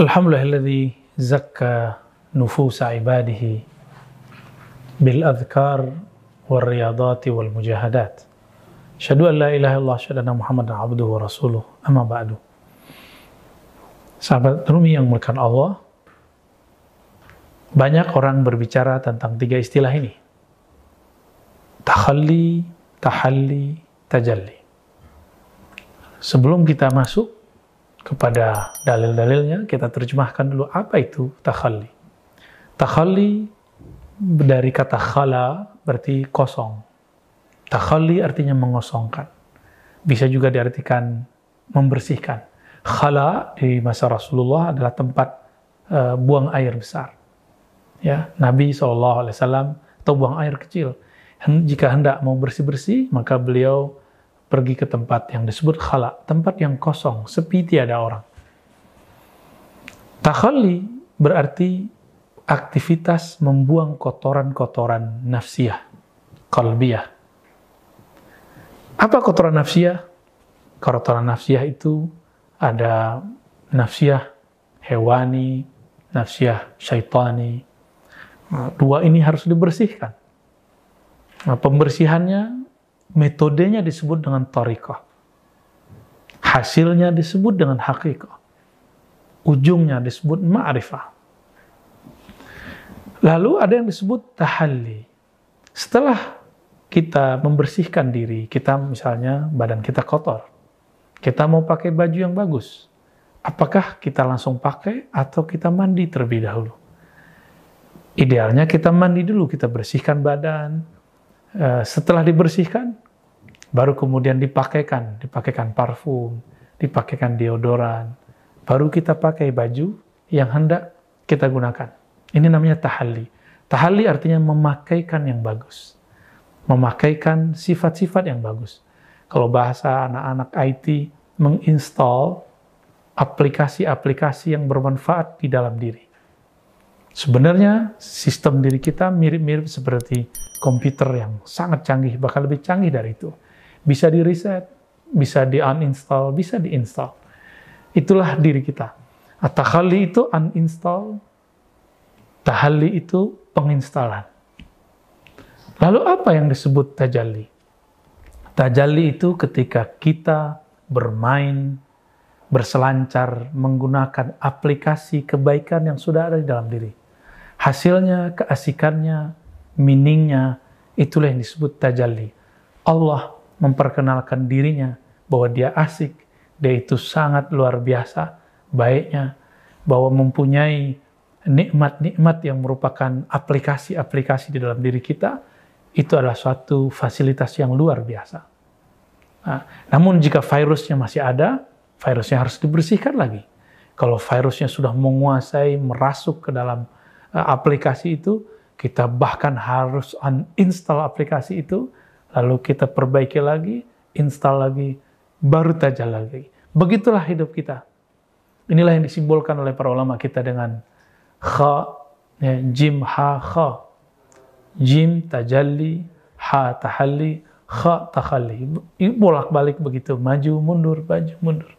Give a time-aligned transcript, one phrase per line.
[0.00, 2.00] Alhamdulillahilladzi zakka
[2.32, 3.60] nufusa ibadihi
[4.96, 5.92] bil adhkar
[6.48, 8.24] wal riyadati wal mujahadat.
[8.96, 11.60] Asyhadu an la ilaha illallah asyhadu anna Muhammadan abduhu rasuluh.
[11.84, 12.40] Amma ba'du.
[14.24, 15.76] Sahabat Rumi yang muliakan Allah,
[17.76, 20.16] banyak orang berbicara tentang tiga istilah ini.
[21.84, 22.64] Takhalli,
[23.04, 23.76] tahalli,
[24.08, 24.56] tajalli.
[26.24, 27.39] Sebelum kita masuk
[28.00, 31.88] kepada dalil-dalilnya, kita terjemahkan dulu apa itu takhalli.
[32.80, 33.44] Takhalli
[34.20, 36.80] dari kata khala berarti kosong.
[37.68, 39.28] Takhalli artinya mengosongkan.
[40.00, 41.22] Bisa juga diartikan
[41.70, 42.40] membersihkan.
[42.80, 45.28] Khala di masa Rasulullah adalah tempat
[45.92, 47.12] uh, buang air besar.
[48.00, 49.28] Ya, Nabi SAW
[50.00, 50.96] atau buang air kecil.
[51.44, 53.99] Jika hendak mau bersih-bersih, maka beliau
[54.50, 58.26] pergi ke tempat yang disebut khala, tempat yang kosong, sepi tiada orang.
[60.20, 60.82] Takhalli
[61.14, 61.86] berarti
[62.50, 65.86] aktivitas membuang kotoran-kotoran nafsiyah,
[66.50, 67.06] kalbiyah.
[68.98, 70.02] Apa kotoran nafsiyah?
[70.82, 72.10] Kotoran nafsiyah itu
[72.58, 73.22] ada
[73.70, 74.34] nafsiyah
[74.82, 75.62] hewani,
[76.10, 77.62] nafsiyah syaitani.
[78.76, 80.10] Dua ini harus dibersihkan.
[81.46, 82.59] Nah, pembersihannya,
[83.14, 85.02] metodenya disebut dengan tarikah.
[86.40, 88.40] Hasilnya disebut dengan hakikah.
[89.46, 91.12] Ujungnya disebut ma'rifah.
[93.20, 95.04] Lalu ada yang disebut tahalli.
[95.76, 96.40] Setelah
[96.90, 100.48] kita membersihkan diri, kita misalnya badan kita kotor,
[101.20, 102.90] kita mau pakai baju yang bagus.
[103.40, 106.74] Apakah kita langsung pakai atau kita mandi terlebih dahulu?
[108.18, 110.99] Idealnya kita mandi dulu, kita bersihkan badan.
[111.50, 112.94] Eh, setelah dibersihkan,
[113.74, 116.38] baru kemudian dipakaikan, dipakaikan parfum,
[116.78, 118.14] dipakaikan deodoran.
[118.62, 119.98] Baru kita pakai baju
[120.30, 120.94] yang hendak
[121.26, 121.90] kita gunakan.
[122.30, 123.26] Ini namanya tahalli.
[123.66, 125.98] Tahalli artinya memakaikan yang bagus.
[126.70, 128.82] Memakaikan sifat-sifat yang bagus
[129.30, 130.86] kalau bahasa anak-anak IT,
[131.38, 132.42] menginstal
[133.14, 136.09] aplikasi-aplikasi yang bermanfaat di dalam diri.
[137.20, 140.24] Sebenarnya sistem diri kita mirip-mirip seperti
[140.56, 143.28] komputer yang sangat canggih, bahkan lebih canggih dari itu.
[143.84, 144.64] Bisa di reset,
[145.12, 147.12] bisa di uninstall, bisa diinstal.
[147.92, 148.96] Itulah diri kita.
[149.36, 151.20] Tahalli itu uninstall,
[152.40, 154.24] tahalli itu penginstalan.
[155.76, 157.44] Lalu apa yang disebut tajalli?
[158.56, 161.76] Tajalli itu ketika kita bermain,
[162.48, 166.99] berselancar, menggunakan aplikasi kebaikan yang sudah ada di dalam diri.
[167.60, 169.36] Hasilnya, keasikannya,
[169.76, 170.64] meaningnya,
[170.96, 172.32] itulah yang disebut tajalli.
[172.88, 174.96] Allah memperkenalkan dirinya
[175.28, 176.16] bahwa dia asik,
[176.56, 178.40] dia itu sangat luar biasa,
[178.72, 179.36] baiknya,
[179.84, 180.96] bahwa mempunyai
[181.44, 185.44] nikmat-nikmat yang merupakan aplikasi-aplikasi di dalam diri kita,
[185.92, 188.38] itu adalah suatu fasilitas yang luar biasa.
[189.40, 189.60] Nah,
[189.92, 191.64] namun jika virusnya masih ada,
[192.00, 193.44] virusnya harus dibersihkan lagi.
[193.96, 196.88] Kalau virusnya sudah menguasai, merasuk ke dalam
[197.32, 198.46] aplikasi itu,
[198.80, 201.92] kita bahkan harus uninstall aplikasi itu,
[202.32, 203.84] lalu kita perbaiki lagi,
[204.16, 204.90] install lagi,
[205.42, 206.48] baru saja lagi.
[206.70, 207.82] Begitulah hidup kita.
[208.70, 210.78] Inilah yang disimbolkan oleh para ulama kita dengan
[211.42, 211.90] kha,
[212.38, 213.82] ya, jim ha kha.
[214.78, 216.06] Jim tajalli,
[216.38, 218.70] ha tahalli, kha takhalli.
[219.18, 221.70] Bolak-balik begitu, maju mundur, maju mundur.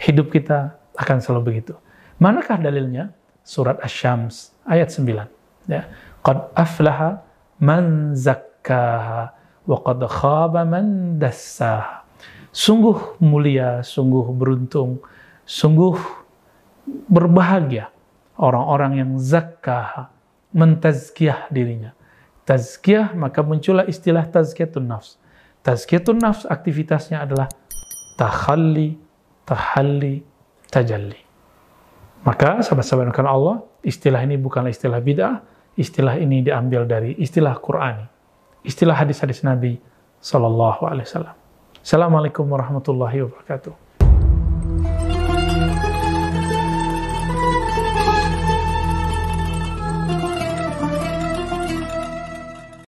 [0.00, 1.76] Hidup kita akan selalu begitu.
[2.16, 3.12] Manakah dalilnya?
[3.44, 5.26] Surat Asy-Syams ayat 9.
[5.68, 5.88] Ya.
[6.20, 7.24] Qad aflaha
[7.60, 9.32] man zakkaha
[9.64, 12.04] wa qad khaba man dassaha.
[12.50, 14.98] Sungguh mulia, sungguh beruntung,
[15.46, 15.94] sungguh
[17.06, 17.94] berbahagia
[18.40, 20.10] orang-orang yang zakkaha,
[20.50, 21.94] mentazkiyah dirinya.
[22.48, 25.20] Tazkiyah, maka muncullah istilah tazkiyatun nafs.
[25.62, 27.46] Tazkiyatun nafs aktivitasnya adalah
[28.18, 28.98] takhalli,
[29.46, 30.26] tahalli,
[30.72, 31.29] tajalli.
[32.20, 35.40] Maka sahabat-sahabat Allah, istilah ini bukanlah istilah bid'ah,
[35.80, 38.04] istilah ini diambil dari istilah Qur'ani,
[38.60, 39.80] istilah hadis-hadis Nabi
[40.20, 41.36] Sallallahu Alaihi Wasallam.
[41.80, 43.89] Assalamualaikum warahmatullahi wabarakatuh.